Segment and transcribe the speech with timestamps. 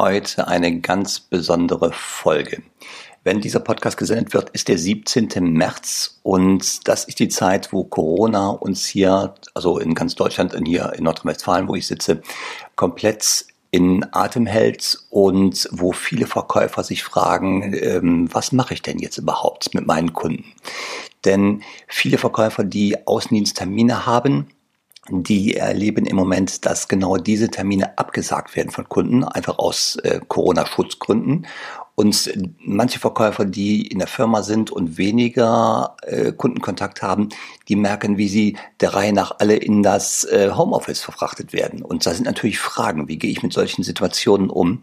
[0.00, 2.62] Heute eine ganz besondere Folge.
[3.24, 5.28] Wenn dieser Podcast gesendet wird, ist der 17.
[5.52, 10.64] März und das ist die Zeit, wo Corona uns hier, also in ganz Deutschland, in
[10.66, 12.22] hier in Nordrhein-Westfalen, wo ich sitze,
[12.76, 19.00] komplett in Atem hält und wo viele Verkäufer sich fragen, ähm, was mache ich denn
[19.00, 20.44] jetzt überhaupt mit meinen Kunden?
[21.24, 24.46] Denn viele Verkäufer, die Außendiensttermine haben,
[25.10, 30.20] die erleben im Moment, dass genau diese Termine abgesagt werden von Kunden, einfach aus äh,
[30.26, 31.46] Corona-Schutzgründen.
[31.94, 37.30] Und manche Verkäufer, die in der Firma sind und weniger äh, Kundenkontakt haben,
[37.66, 41.82] die merken, wie sie der Reihe nach alle in das äh, Homeoffice verfrachtet werden.
[41.82, 44.82] Und da sind natürlich Fragen, wie gehe ich mit solchen Situationen um?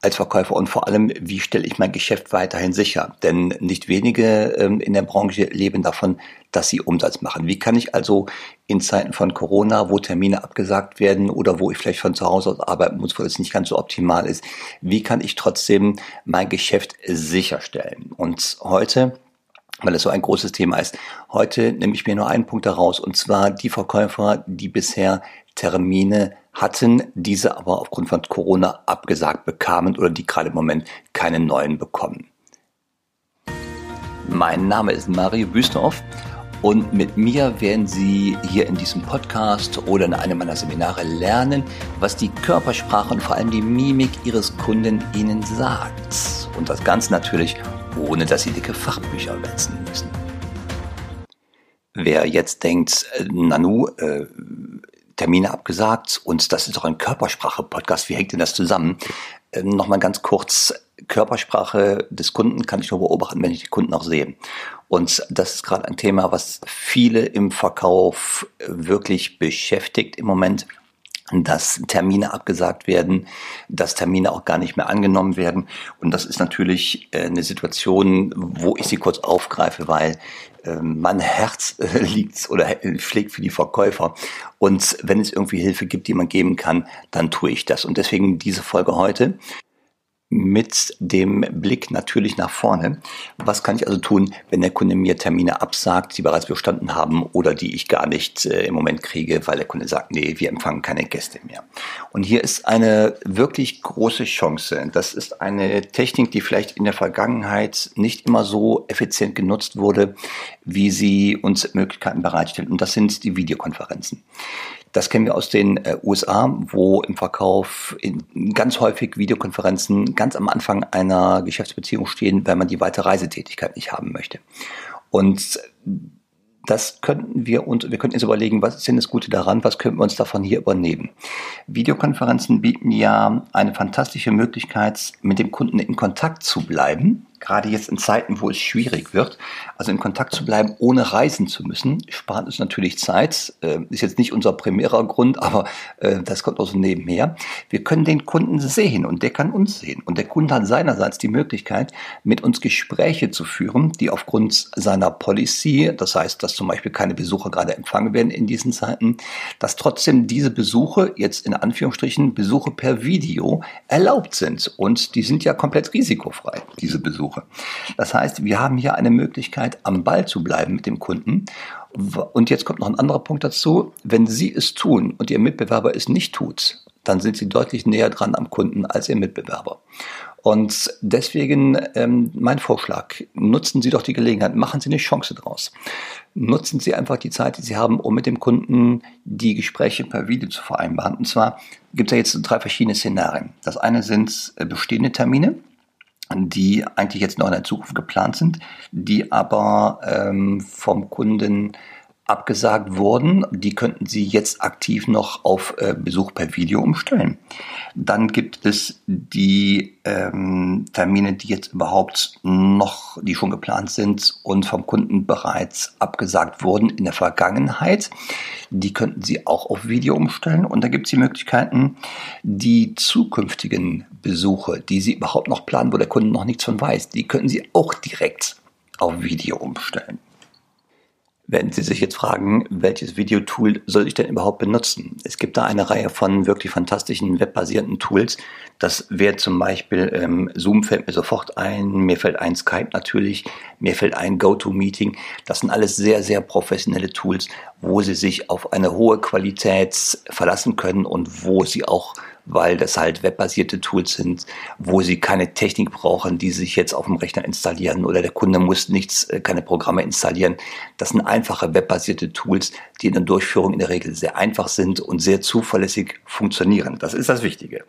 [0.00, 3.16] Als Verkäufer und vor allem, wie stelle ich mein Geschäft weiterhin sicher?
[3.22, 6.20] Denn nicht wenige ähm, in der Branche leben davon,
[6.52, 7.46] dass sie Umsatz machen.
[7.46, 8.26] Wie kann ich also
[8.66, 12.50] in Zeiten von Corona, wo Termine abgesagt werden oder wo ich vielleicht von zu Hause
[12.50, 14.44] aus arbeiten muss, wo das nicht ganz so optimal ist,
[14.80, 18.12] wie kann ich trotzdem mein Geschäft sicherstellen?
[18.16, 19.18] Und heute
[19.80, 20.98] weil es so ein großes Thema ist.
[21.32, 25.22] Heute nehme ich mir nur einen Punkt daraus, und zwar die Verkäufer, die bisher
[25.58, 31.40] Termine hatten, diese aber aufgrund von Corona abgesagt bekamen oder die gerade im Moment keine
[31.40, 32.28] neuen bekommen.
[34.28, 36.00] Mein Name ist Mario Büstorf
[36.62, 41.64] und mit mir werden Sie hier in diesem Podcast oder in einem meiner Seminare lernen,
[41.98, 46.48] was die Körpersprache und vor allem die Mimik Ihres Kunden Ihnen sagt.
[46.56, 47.56] Und das Ganze natürlich,
[48.06, 50.08] ohne dass Sie dicke Fachbücher wälzen müssen.
[51.94, 54.26] Wer jetzt denkt, äh, Nanu, äh,
[55.18, 58.08] Termine abgesagt und das ist doch ein Körpersprache-Podcast.
[58.08, 58.96] Wie hängt denn das zusammen?
[59.52, 60.72] Ähm, Nochmal ganz kurz,
[61.08, 64.34] Körpersprache des Kunden kann ich nur beobachten, wenn ich die Kunden auch sehe.
[64.88, 70.66] Und das ist gerade ein Thema, was viele im Verkauf wirklich beschäftigt im Moment
[71.32, 73.26] dass Termine abgesagt werden,
[73.68, 75.68] dass Termine auch gar nicht mehr angenommen werden.
[76.00, 80.18] Und das ist natürlich äh, eine Situation, wo ich sie kurz aufgreife, weil
[80.64, 84.14] ähm, mein Herz äh, liegt oder schlägt für die Verkäufer.
[84.58, 87.84] Und wenn es irgendwie Hilfe gibt, die man geben kann, dann tue ich das.
[87.84, 89.38] Und deswegen diese Folge heute
[90.30, 93.00] mit dem Blick natürlich nach vorne.
[93.38, 97.22] Was kann ich also tun, wenn der Kunde mir Termine absagt, die bereits bestanden haben
[97.22, 100.50] oder die ich gar nicht äh, im Moment kriege, weil der Kunde sagt, nee, wir
[100.50, 101.64] empfangen keine Gäste mehr.
[102.12, 104.90] Und hier ist eine wirklich große Chance.
[104.92, 110.14] Das ist eine Technik, die vielleicht in der Vergangenheit nicht immer so effizient genutzt wurde,
[110.64, 112.68] wie sie uns Möglichkeiten bereitstellt.
[112.68, 114.22] Und das sind die Videokonferenzen.
[114.92, 117.96] Das kennen wir aus den äh, USA, wo im Verkauf
[118.54, 123.92] ganz häufig Videokonferenzen ganz am Anfang einer Geschäftsbeziehung stehen, weil man die weitere Reisetätigkeit nicht
[123.92, 124.38] haben möchte.
[125.10, 125.60] Und
[126.68, 129.78] das könnten wir uns, wir könnten uns überlegen, was ist denn das Gute daran, was
[129.78, 131.08] könnten wir uns davon hier übernehmen.
[131.66, 137.88] Videokonferenzen bieten ja eine fantastische Möglichkeit, mit dem Kunden in Kontakt zu bleiben gerade jetzt
[137.88, 139.38] in Zeiten, wo es schwierig wird,
[139.76, 143.54] also in Kontakt zu bleiben, ohne reisen zu müssen, spart uns natürlich Zeit.
[143.60, 145.64] Äh, ist jetzt nicht unser primärer Grund, aber
[145.98, 147.36] äh, das kommt aus dem nebenher.
[147.70, 150.02] Wir können den Kunden sehen und der kann uns sehen.
[150.04, 151.92] Und der Kunde hat seinerseits die Möglichkeit,
[152.24, 157.14] mit uns Gespräche zu führen, die aufgrund seiner Policy, das heißt, dass zum Beispiel keine
[157.14, 159.16] Besucher gerade empfangen werden in diesen Zeiten,
[159.58, 164.72] dass trotzdem diese Besuche, jetzt in Anführungsstrichen Besuche per Video, erlaubt sind.
[164.76, 167.27] Und die sind ja komplett risikofrei, diese Besuche.
[167.28, 167.42] Suche.
[167.96, 171.44] Das heißt, wir haben hier eine Möglichkeit, am Ball zu bleiben mit dem Kunden.
[172.32, 173.92] Und jetzt kommt noch ein anderer Punkt dazu.
[174.04, 178.10] Wenn Sie es tun und Ihr Mitbewerber es nicht tut, dann sind Sie deutlich näher
[178.10, 179.80] dran am Kunden als Ihr Mitbewerber.
[180.42, 185.72] Und deswegen ähm, mein Vorschlag, nutzen Sie doch die Gelegenheit, machen Sie eine Chance draus.
[186.34, 190.28] Nutzen Sie einfach die Zeit, die Sie haben, um mit dem Kunden die Gespräche per
[190.28, 191.16] Video zu vereinbaren.
[191.16, 191.58] Und zwar
[191.92, 193.50] gibt es ja jetzt drei verschiedene Szenarien.
[193.64, 195.56] Das eine sind äh, bestehende Termine,
[196.34, 198.58] die eigentlich jetzt noch in der Zukunft geplant sind,
[198.90, 201.72] die aber ähm, vom Kunden
[202.28, 203.44] abgesagt wurden.
[203.50, 207.38] Die könnten Sie jetzt aktiv noch auf äh, Besuch per Video umstellen.
[207.94, 214.66] Dann gibt es die ähm, Termine, die jetzt überhaupt noch, die schon geplant sind und
[214.66, 218.10] vom Kunden bereits abgesagt wurden in der Vergangenheit.
[218.70, 220.64] Die könnten Sie auch auf Video umstellen.
[220.64, 221.96] Und da gibt es die Möglichkeiten,
[222.42, 227.08] die zukünftigen Besuche, die Sie überhaupt noch planen, wo der Kunde noch nichts von weiß,
[227.08, 228.56] die könnten Sie auch direkt
[228.98, 230.18] auf Video umstellen.
[231.50, 235.16] Wenn Sie sich jetzt fragen, welches Videotool soll ich denn überhaupt benutzen?
[235.24, 238.36] Es gibt da eine Reihe von wirklich fantastischen webbasierten Tools.
[238.78, 243.46] Das wäre zum Beispiel ähm, Zoom fällt mir sofort ein, mir fällt ein Skype natürlich,
[243.80, 245.16] mir fällt ein GoToMeeting.
[245.46, 247.48] Das sind alles sehr, sehr professionelle Tools,
[247.80, 249.96] wo Sie sich auf eine hohe Qualität
[250.28, 252.12] verlassen können und wo Sie auch
[252.48, 254.46] weil das halt webbasierte Tools sind,
[254.78, 258.58] wo sie keine Technik brauchen, die sich jetzt auf dem Rechner installieren oder der Kunde
[258.58, 260.56] muss nichts, äh, keine Programme installieren.
[260.96, 265.00] Das sind einfache webbasierte Tools, die in der Durchführung in der Regel sehr einfach sind
[265.00, 266.98] und sehr zuverlässig funktionieren.
[266.98, 267.84] Das ist das Wichtige.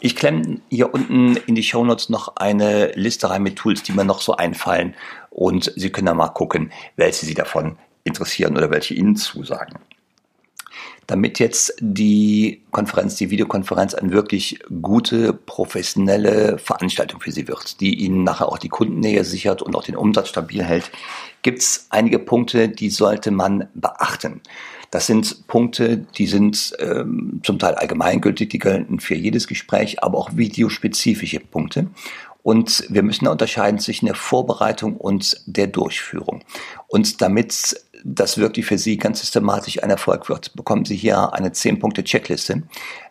[0.00, 3.92] Ich klemme hier unten in die Show Notes noch eine Liste rein mit Tools, die
[3.92, 4.94] mir noch so einfallen
[5.30, 9.78] und Sie können da mal gucken, welche Sie davon interessieren oder welche Ihnen zusagen.
[11.06, 17.94] Damit jetzt die Konferenz, die Videokonferenz eine wirklich gute, professionelle Veranstaltung für Sie wird, die
[17.98, 20.90] Ihnen nachher auch die Kundennähe sichert und auch den Umsatz stabil hält,
[21.42, 24.40] gibt es einige Punkte, die sollte man beachten.
[24.92, 30.18] Das sind Punkte, die sind ähm, zum Teil allgemeingültig, die gelten für jedes Gespräch, aber
[30.18, 31.86] auch videospezifische Punkte.
[32.42, 36.44] Und wir müssen unterscheiden zwischen der Vorbereitung und der Durchführung.
[36.88, 41.50] Und damit das wirklich für Sie ganz systematisch ein Erfolg wird, bekommen Sie hier eine
[41.50, 42.62] 10-Punkte-Checkliste,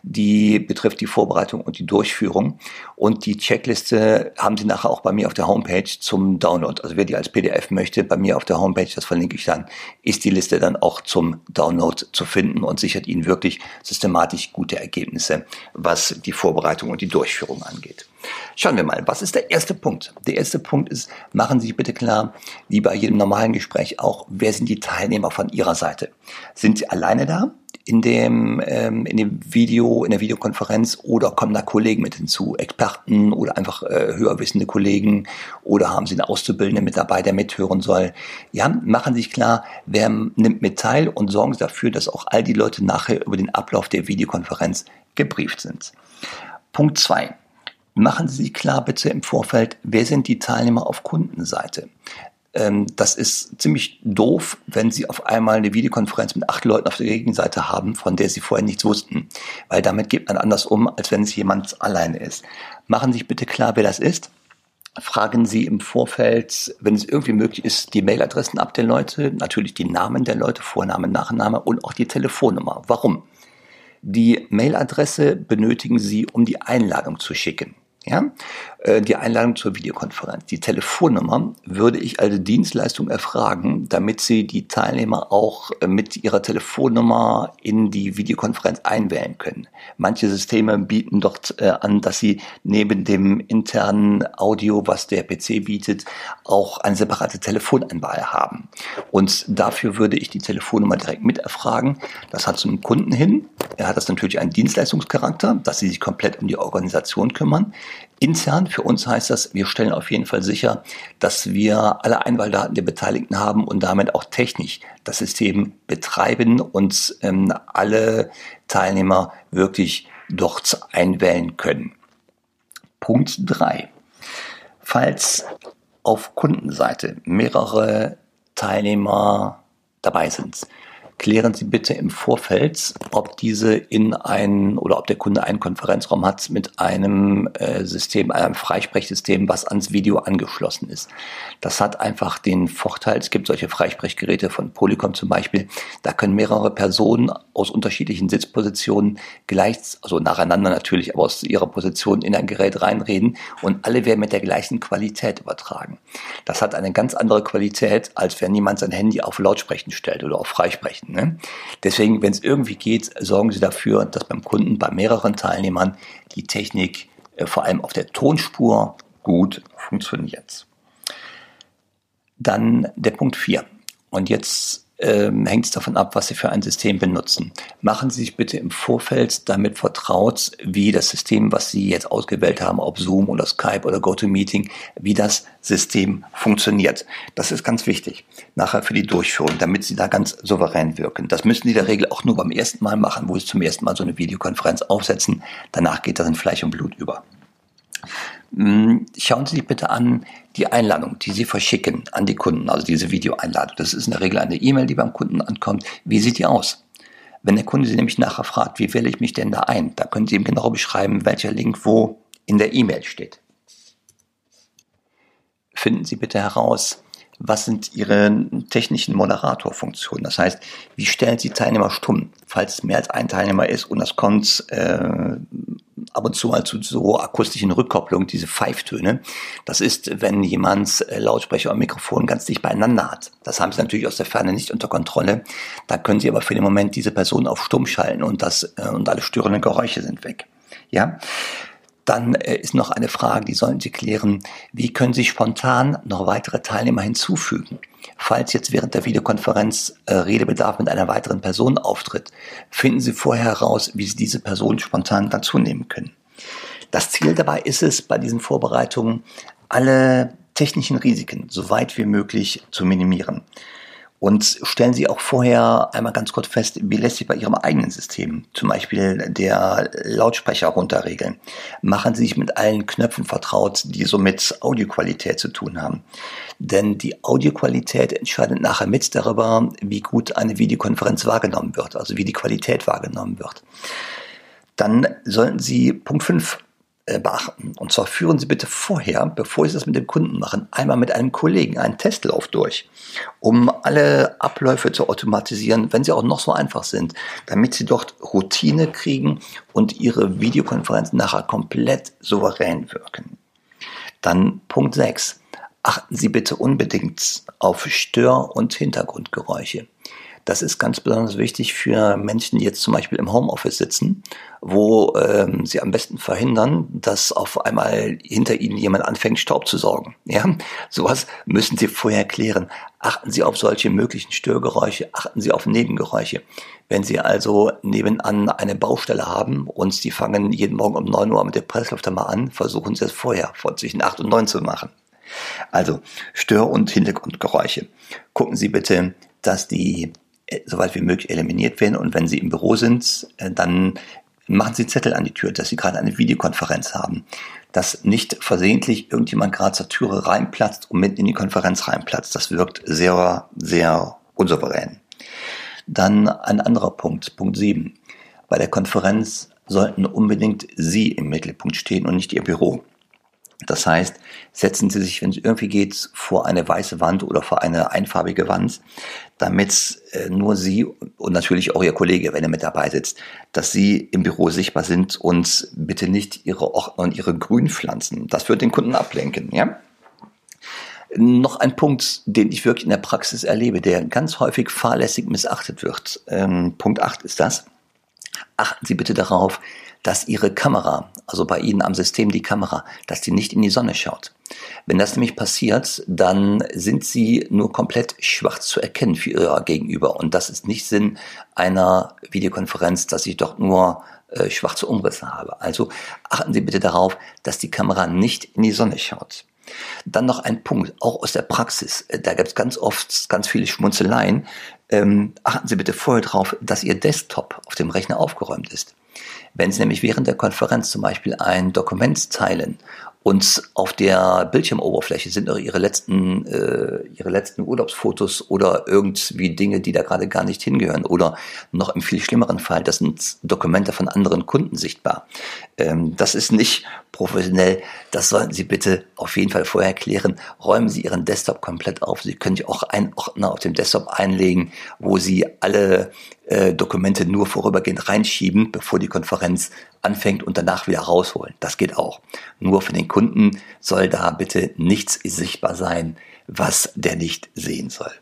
[0.02, 2.58] die betrifft die Vorbereitung und die Durchführung.
[2.96, 6.82] Und die Checkliste haben Sie nachher auch bei mir auf der Homepage zum Download.
[6.82, 9.66] Also wer die als PDF möchte, bei mir auf der Homepage, das verlinke ich dann,
[10.02, 14.78] ist die Liste dann auch zum Download zu finden und sichert Ihnen wirklich systematisch gute
[14.78, 18.06] Ergebnisse, was die Vorbereitung und die Durchführung angeht.
[18.56, 20.14] Schauen wir mal, was ist der erste Punkt?
[20.26, 22.34] Der erste Punkt ist, machen Sie sich bitte klar,
[22.68, 26.10] wie bei jedem normalen Gespräch auch, wer sind die Teilnehmer von Ihrer Seite?
[26.54, 27.52] Sind Sie alleine da?
[27.84, 32.54] in dem, ähm, in dem Video, in der Videokonferenz oder kommen da Kollegen mit hinzu,
[32.56, 35.26] Experten oder einfach äh, höher wissende Kollegen
[35.64, 38.12] oder haben Sie einen Auszubildenden mit dabei, der mithören soll?
[38.52, 42.26] Ja, machen Sie sich klar, wer nimmt mit teil und sorgen Sie dafür, dass auch
[42.28, 44.84] all die Leute nachher über den Ablauf der Videokonferenz
[45.14, 45.92] gebrieft sind.
[46.72, 47.34] Punkt zwei
[47.94, 51.88] Machen Sie sich klar bitte im Vorfeld, wer sind die Teilnehmer auf Kundenseite?
[52.54, 56.96] Ähm, das ist ziemlich doof, wenn Sie auf einmal eine Videokonferenz mit acht Leuten auf
[56.96, 59.28] der Gegenseite haben, von der Sie vorher nichts wussten.
[59.68, 62.44] Weil damit geht man anders um, als wenn es jemand alleine ist.
[62.86, 64.30] Machen Sie sich bitte klar, wer das ist.
[65.00, 69.72] Fragen Sie im Vorfeld, wenn es irgendwie möglich ist, die Mailadressen ab der Leute, natürlich
[69.72, 72.82] die Namen der Leute, Vorname, Nachname und auch die Telefonnummer.
[72.86, 73.22] Warum?
[74.02, 77.74] Die Mailadresse benötigen Sie, um die Einladung zu schicken.
[78.04, 78.32] Ja?
[78.78, 80.46] Äh, die Einladung zur Videokonferenz.
[80.46, 86.42] Die Telefonnummer würde ich als Dienstleistung erfragen, damit Sie die Teilnehmer auch äh, mit ihrer
[86.42, 89.68] Telefonnummer in die Videokonferenz einwählen können.
[89.98, 95.64] Manche Systeme bieten dort äh, an, dass Sie neben dem internen Audio, was der PC
[95.64, 96.04] bietet,
[96.44, 98.68] auch eine separate Telefoneinwahl haben.
[99.12, 101.98] Und dafür würde ich die Telefonnummer direkt mit erfragen.
[102.30, 103.48] Das hat zum Kunden hin.
[103.76, 107.72] Er hat das natürlich einen Dienstleistungscharakter, dass Sie sich komplett um die Organisation kümmern.
[108.22, 110.84] Intern für uns heißt das, wir stellen auf jeden Fall sicher,
[111.18, 117.16] dass wir alle Einwahldaten der Beteiligten haben und damit auch technisch das System betreiben und
[117.22, 118.30] ähm, alle
[118.68, 121.92] Teilnehmer wirklich dort einwählen können.
[123.00, 123.90] Punkt drei:
[124.80, 125.44] Falls
[126.04, 128.18] auf Kundenseite mehrere
[128.54, 129.64] Teilnehmer
[130.00, 130.66] dabei sind,
[131.22, 136.26] klären Sie bitte im Vorfeld, ob diese in einen oder ob der Kunde einen Konferenzraum
[136.26, 141.08] hat mit einem äh, System, einem Freisprechsystem, was ans Video angeschlossen ist.
[141.60, 145.68] Das hat einfach den Vorteil, es gibt solche Freisprechgeräte von Polycom zum Beispiel,
[146.02, 152.22] da können mehrere Personen aus unterschiedlichen Sitzpositionen gleich, also nacheinander natürlich, aber aus ihrer Position
[152.22, 155.98] in ein Gerät reinreden und alle werden mit der gleichen Qualität übertragen.
[156.44, 160.38] Das hat eine ganz andere Qualität, als wenn jemand sein Handy auf Lautsprechen stellt oder
[160.40, 161.11] auf Freisprechen.
[161.12, 161.38] Ne?
[161.82, 165.96] Deswegen, wenn es irgendwie geht, sorgen Sie dafür, dass beim Kunden bei mehreren Teilnehmern
[166.34, 170.66] die Technik äh, vor allem auf der Tonspur gut funktioniert.
[172.38, 173.64] Dann der Punkt 4.
[174.10, 177.52] Und jetzt ähm, hängt es davon ab, was Sie für ein System benutzen.
[177.80, 182.60] Machen Sie sich bitte im Vorfeld damit vertraut, wie das System, was Sie jetzt ausgewählt
[182.60, 187.04] haben, ob Zoom oder Skype oder GoToMeeting, wie das System funktioniert.
[187.34, 188.24] Das ist ganz wichtig.
[188.54, 191.28] Nachher für die Durchführung, damit Sie da ganz souverän wirken.
[191.28, 193.62] Das müssen Sie in der Regel auch nur beim ersten Mal machen, wo Sie zum
[193.62, 195.42] ersten Mal so eine Videokonferenz aufsetzen.
[195.72, 197.24] Danach geht das in Fleisch und Blut über.
[198.54, 202.84] Hm, schauen Sie sich bitte an die Einladung, die Sie verschicken an die Kunden, also
[202.84, 203.76] diese Videoeinladung.
[203.76, 205.84] Das ist in der Regel eine E-Mail, die beim Kunden ankommt.
[206.04, 206.84] Wie sieht die aus?
[207.42, 210.04] Wenn der Kunde Sie nämlich nachher fragt, wie wähle ich mich denn da ein, da
[210.04, 213.40] können Sie ihm genau beschreiben, welcher Link wo in der E-Mail steht.
[215.74, 217.02] Finden Sie bitte heraus,
[217.38, 220.22] was sind Ihre technischen Moderatorfunktionen?
[220.22, 220.62] Das heißt,
[220.94, 224.64] wie stellen Sie Teilnehmer stumm, falls es mehr als ein Teilnehmer ist und das kommt
[224.68, 225.36] äh,
[226.12, 229.20] ab und zu mal zu so akustischen Rückkopplungen, diese Pfeiftöne.
[229.64, 233.32] Das ist, wenn jemand äh, Lautsprecher und Mikrofon ganz dicht beieinander hat.
[233.42, 235.44] Das haben Sie natürlich aus der Ferne nicht unter Kontrolle.
[235.86, 238.88] Da können Sie aber für den Moment diese Person auf Stumm schalten und das äh,
[238.88, 240.46] und alle störenden Geräusche sind weg.
[240.90, 241.18] Ja.
[242.04, 244.40] Dann äh, ist noch eine Frage, die sollen Sie klären.
[244.72, 247.78] Wie können Sie spontan noch weitere Teilnehmer hinzufügen?
[248.24, 252.30] Falls jetzt während der Videokonferenz äh, Redebedarf mit einer weiteren Person auftritt,
[252.70, 256.12] finden Sie vorher heraus, wie Sie diese Person spontan dazu nehmen können.
[256.92, 259.24] Das Ziel dabei ist es, bei diesen Vorbereitungen
[259.68, 263.42] alle technischen Risiken so weit wie möglich zu minimieren.
[264.22, 267.90] Und stellen Sie auch vorher einmal ganz kurz fest, wie lässt sich bei Ihrem eigenen
[267.90, 271.40] System zum Beispiel der Lautsprecher runterregeln.
[271.80, 276.04] Machen Sie sich mit allen Knöpfen vertraut, die so mit Audioqualität zu tun haben.
[276.60, 282.24] Denn die Audioqualität entscheidet nachher mit darüber, wie gut eine Videokonferenz wahrgenommen wird, also wie
[282.24, 283.64] die Qualität wahrgenommen wird.
[284.76, 286.58] Dann sollten Sie Punkt 5 äh,
[287.04, 287.72] beachten.
[287.78, 291.12] Und zwar führen Sie bitte vorher, bevor Sie das mit dem Kunden machen, einmal mit
[291.12, 292.88] einem Kollegen einen Testlauf durch,
[293.40, 297.14] um alle Abläufe zu automatisieren, wenn sie auch noch so einfach sind,
[297.46, 299.40] damit Sie dort Routine kriegen
[299.72, 303.36] und Ihre Videokonferenzen nachher komplett souverän wirken.
[304.20, 305.40] Dann Punkt 6.
[305.82, 309.88] Achten Sie bitte unbedingt auf Stör- und Hintergrundgeräusche.
[310.44, 314.24] Das ist ganz besonders wichtig für Menschen, die jetzt zum Beispiel im Homeoffice sitzen,
[314.60, 319.78] wo ähm, sie am besten verhindern, dass auf einmal hinter ihnen jemand anfängt, Staub zu
[319.78, 320.16] sorgen.
[320.24, 320.44] Ja,
[320.90, 322.68] sowas müssen Sie vorher klären.
[322.98, 326.42] Achten Sie auf solche möglichen Störgeräusche, achten Sie auf Nebengeräusche.
[326.88, 331.44] Wenn Sie also nebenan eine Baustelle haben und die fangen jeden Morgen um 9 Uhr
[331.44, 334.60] mit der Presslüfter mal an, versuchen Sie es vorher von zwischen 8 und 9 zu
[334.60, 334.90] machen.
[335.70, 336.00] Also
[336.34, 337.86] Stör- und Hintergrundgeräusche.
[338.32, 340.12] Gucken Sie bitte, dass die
[340.66, 341.96] soweit wie möglich eliminiert werden.
[341.96, 343.94] Und wenn Sie im Büro sind, äh, dann
[344.46, 347.24] machen Sie Zettel an die Tür, dass Sie gerade eine Videokonferenz haben.
[347.72, 352.34] Dass nicht versehentlich irgendjemand gerade zur Türe reinplatzt und mitten in die Konferenz reinplatzt.
[352.34, 355.00] Das wirkt sehr, sehr unsouverän.
[355.86, 357.94] Dann ein anderer Punkt, Punkt 7.
[358.48, 362.84] Bei der Konferenz sollten unbedingt Sie im Mittelpunkt stehen und nicht Ihr Büro.
[363.66, 364.16] Das heißt,
[364.52, 368.48] setzen Sie sich, wenn es irgendwie geht, vor eine weiße Wand oder vor eine einfarbige
[368.48, 368.80] Wand,
[369.38, 373.18] damit äh, nur Sie und natürlich auch Ihr Kollege, wenn er mit dabei sitzt,
[373.52, 378.26] dass Sie im Büro sichtbar sind und bitte nicht Ihre Ordner und Ihre Grünpflanzen.
[378.28, 379.78] Das wird den Kunden ablenken, ja?
[381.14, 385.82] Noch ein Punkt, den ich wirklich in der Praxis erlebe, der ganz häufig fahrlässig missachtet
[385.82, 386.22] wird.
[386.26, 387.66] Ähm, Punkt 8 ist das.
[388.56, 389.60] Achten Sie bitte darauf,
[390.02, 393.70] dass Ihre Kamera, also bei Ihnen am System die Kamera, dass die nicht in die
[393.70, 394.32] Sonne schaut.
[394.86, 400.16] Wenn das nämlich passiert, dann sind Sie nur komplett schwarz zu erkennen für Ihr Gegenüber.
[400.16, 401.18] Und das ist nicht Sinn
[401.54, 405.60] einer Videokonferenz, dass ich doch nur äh, schwarze Umrisse habe.
[405.60, 405.88] Also
[406.28, 409.44] achten Sie bitte darauf, dass die Kamera nicht in die Sonne schaut.
[410.04, 412.04] Dann noch ein Punkt, auch aus der Praxis.
[412.08, 414.46] Äh, da gibt es ganz oft ganz viele Schmunzeleien.
[414.88, 418.94] Ähm, achten Sie bitte vorher darauf, dass Ihr Desktop auf dem Rechner aufgeräumt ist.
[419.54, 422.78] Wenn Sie nämlich während der Konferenz zum Beispiel ein Dokument teilen
[423.22, 429.80] und auf der Bildschirmoberfläche sind noch ihre letzten, äh, ihre letzten Urlaubsfotos oder irgendwie Dinge,
[429.80, 431.04] die da gerade gar nicht hingehören.
[431.04, 431.36] Oder
[431.70, 435.28] noch im viel schlimmeren Fall, das sind Dokumente von anderen Kunden sichtbar.
[435.78, 437.82] Ähm, das ist nicht professionell.
[438.10, 440.36] Das sollten Sie bitte auf jeden Fall vorher klären.
[440.62, 442.22] Räumen Sie Ihren Desktop komplett auf.
[442.22, 446.10] Sie können sich auch einen Ordner auf dem Desktop einlegen, wo Sie alle
[446.46, 449.70] äh, Dokumente nur vorübergehend reinschieben, bevor die Konferenz
[450.02, 451.54] anfängt und danach wieder rausholen.
[451.60, 452.20] Das geht auch.
[452.60, 458.12] Nur für den Kunden soll da bitte nichts sichtbar sein, was der nicht sehen soll.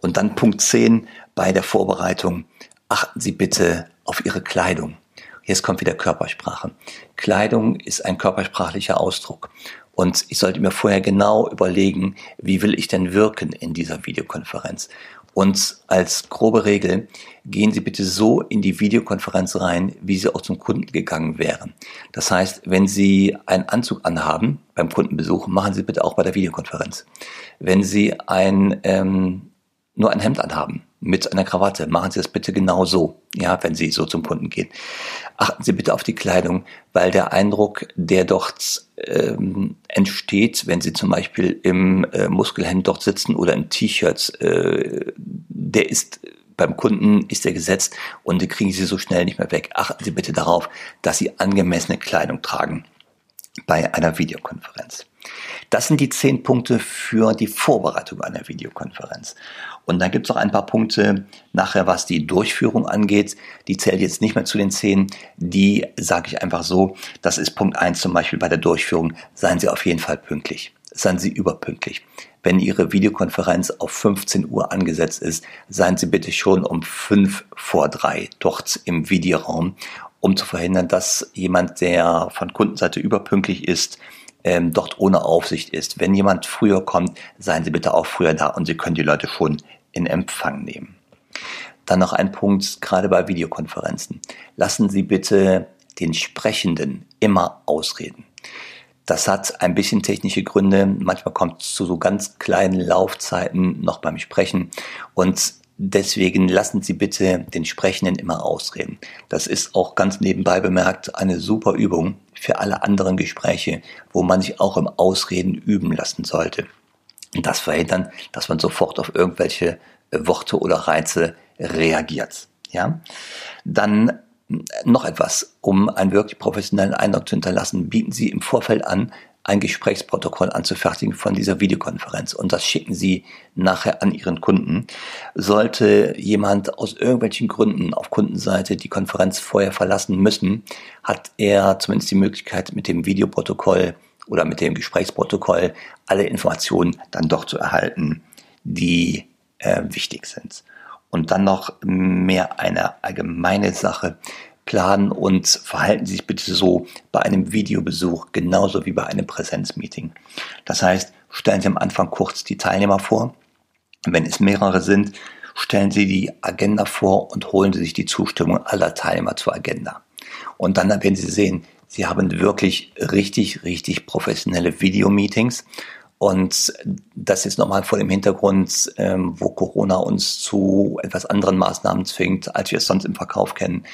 [0.00, 2.44] Und dann Punkt 10 bei der Vorbereitung.
[2.88, 4.96] Achten Sie bitte auf Ihre Kleidung.
[5.44, 6.72] Jetzt kommt wieder Körpersprache.
[7.16, 9.50] Kleidung ist ein körpersprachlicher Ausdruck.
[9.92, 14.88] Und ich sollte mir vorher genau überlegen, wie will ich denn wirken in dieser Videokonferenz.
[15.34, 17.08] Und als grobe Regel
[17.44, 21.74] gehen Sie bitte so in die Videokonferenz rein, wie Sie auch zum Kunden gegangen wären.
[22.12, 26.36] Das heißt, wenn Sie einen Anzug anhaben beim Kundenbesuch, machen Sie bitte auch bei der
[26.36, 27.04] Videokonferenz.
[27.58, 29.50] Wenn Sie ein, ähm,
[29.96, 33.74] nur ein Hemd anhaben mit einer Krawatte, machen Sie das bitte genau so, ja, wenn
[33.74, 34.68] Sie so zum Kunden gehen.
[35.36, 40.94] Achten Sie bitte auf die Kleidung, weil der Eindruck, der dort ähm, entsteht, wenn Sie
[40.94, 46.20] zum Beispiel im äh, Muskelhemd dort sitzen oder im T-Shirt, äh, der ist
[46.56, 49.70] beim Kunden ist der gesetzt und die kriegen Sie so schnell nicht mehr weg.
[49.74, 50.70] Achten Sie bitte darauf,
[51.02, 52.84] dass Sie angemessene Kleidung tragen
[53.66, 55.06] bei einer Videokonferenz.
[55.70, 59.34] Das sind die zehn Punkte für die Vorbereitung einer Videokonferenz.
[59.86, 63.36] Und dann gibt es auch ein paar Punkte nachher, was die Durchführung angeht.
[63.68, 65.08] Die zählt jetzt nicht mehr zu den zehn.
[65.36, 66.96] Die sage ich einfach so.
[67.22, 69.14] Das ist Punkt eins zum Beispiel bei der Durchführung.
[69.34, 70.74] Seien Sie auf jeden Fall pünktlich.
[70.92, 72.04] Seien Sie überpünktlich.
[72.42, 77.88] Wenn Ihre Videokonferenz auf 15 Uhr angesetzt ist, seien Sie bitte schon um fünf vor
[77.88, 79.76] drei dort im Videoraum
[80.24, 83.98] um zu verhindern, dass jemand, der von Kundenseite überpünktlich ist,
[84.44, 85.98] ähm, dort ohne Aufsicht ist.
[85.98, 89.26] Wenn jemand früher kommt, seien Sie bitte auch früher da und Sie können die Leute
[89.26, 89.56] schon
[89.92, 90.96] in Empfang nehmen.
[91.86, 94.20] Dann noch ein Punkt, gerade bei Videokonferenzen.
[94.56, 95.66] Lassen Sie bitte
[96.00, 98.24] den Sprechenden immer ausreden.
[99.06, 100.86] Das hat ein bisschen technische Gründe.
[100.86, 104.70] Manchmal kommt es zu so ganz kleinen Laufzeiten noch beim Sprechen.
[105.12, 108.98] Und deswegen lassen Sie bitte den Sprechenden immer ausreden.
[109.28, 114.40] Das ist auch ganz nebenbei bemerkt eine super Übung für alle anderen Gespräche, wo man
[114.40, 116.66] sich auch im Ausreden üben lassen sollte.
[117.34, 119.78] Und das verhindern, dass man sofort auf irgendwelche
[120.12, 122.48] Worte oder Reize reagiert.
[122.70, 123.00] Ja?
[123.64, 124.20] Dann
[124.84, 129.12] noch etwas, um einen wirklich professionellen Eindruck zu hinterlassen, bieten Sie im Vorfeld an,
[129.44, 133.24] ein Gesprächsprotokoll anzufertigen von dieser Videokonferenz und das schicken Sie
[133.54, 134.86] nachher an Ihren Kunden.
[135.34, 140.64] Sollte jemand aus irgendwelchen Gründen auf Kundenseite die Konferenz vorher verlassen müssen,
[141.02, 143.94] hat er zumindest die Möglichkeit mit dem Videoprotokoll
[144.26, 145.74] oder mit dem Gesprächsprotokoll
[146.06, 148.22] alle Informationen dann doch zu erhalten,
[148.64, 150.64] die äh, wichtig sind.
[151.10, 154.16] Und dann noch mehr eine allgemeine Sache.
[154.64, 160.12] Planen und verhalten Sie sich bitte so bei einem Videobesuch genauso wie bei einem Präsenzmeeting.
[160.64, 163.34] Das heißt, stellen Sie am Anfang kurz die Teilnehmer vor.
[164.06, 165.12] Wenn es mehrere sind,
[165.54, 170.02] stellen Sie die Agenda vor und holen Sie sich die Zustimmung aller Teilnehmer zur Agenda.
[170.56, 175.64] Und dann werden Sie sehen, Sie haben wirklich richtig, richtig professionelle Videomeetings
[176.18, 176.72] und
[177.14, 182.54] das ist nochmal vor dem Hintergrund, ähm, wo Corona uns zu etwas anderen Maßnahmen zwingt,
[182.54, 183.84] als wir es sonst im Verkauf kennen.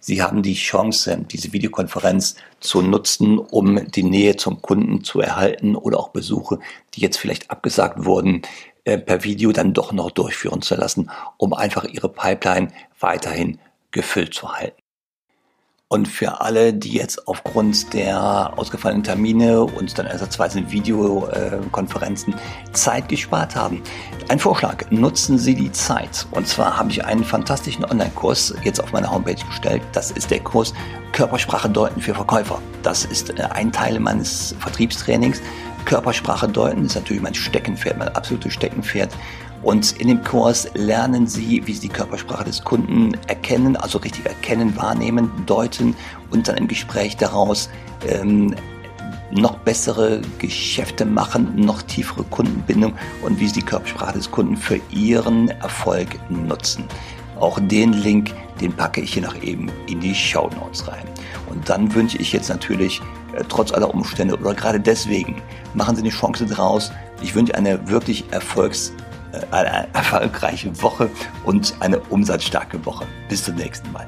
[0.00, 5.76] Sie haben die Chance, diese Videokonferenz zu nutzen, um die Nähe zum Kunden zu erhalten
[5.76, 6.58] oder auch Besuche,
[6.94, 8.42] die jetzt vielleicht abgesagt wurden,
[8.84, 12.68] äh, per Video dann doch noch durchführen zu lassen, um einfach Ihre Pipeline
[13.00, 13.58] weiterhin
[13.90, 14.77] gefüllt zu halten.
[15.90, 22.34] Und für alle, die jetzt aufgrund der ausgefallenen Termine und dann ersatzweise Videokonferenzen
[22.74, 23.82] Zeit gespart haben,
[24.28, 26.26] ein Vorschlag, nutzen Sie die Zeit.
[26.32, 29.80] Und zwar habe ich einen fantastischen Online-Kurs jetzt auf meiner Homepage gestellt.
[29.94, 30.74] Das ist der Kurs
[31.12, 32.60] Körpersprache deuten für Verkäufer.
[32.82, 35.40] Das ist äh, ein Teil meines Vertriebstrainings.
[35.86, 39.10] Körpersprache deuten ist natürlich mein Steckenpferd, mein absolutes Steckenpferd.
[39.62, 44.24] Und in dem Kurs lernen Sie, wie Sie die Körpersprache des Kunden erkennen, also richtig
[44.26, 45.96] erkennen, wahrnehmen, deuten
[46.30, 47.68] und dann im Gespräch daraus
[48.06, 48.54] ähm,
[49.30, 54.80] noch bessere Geschäfte machen, noch tiefere Kundenbindung und wie Sie die Körpersprache des Kunden für
[54.90, 56.84] Ihren Erfolg nutzen.
[57.38, 61.04] Auch den Link, den packe ich hier noch eben in die Show Notes rein.
[61.50, 63.00] Und dann wünsche ich jetzt natürlich,
[63.34, 65.40] äh, trotz aller Umstände oder gerade deswegen,
[65.74, 66.90] machen Sie eine Chance draus.
[67.22, 68.92] Ich wünsche eine wirklich erfolgs
[69.50, 71.10] eine erfolgreiche Woche
[71.44, 73.06] und eine umsatzstarke Woche.
[73.28, 74.06] Bis zum nächsten Mal.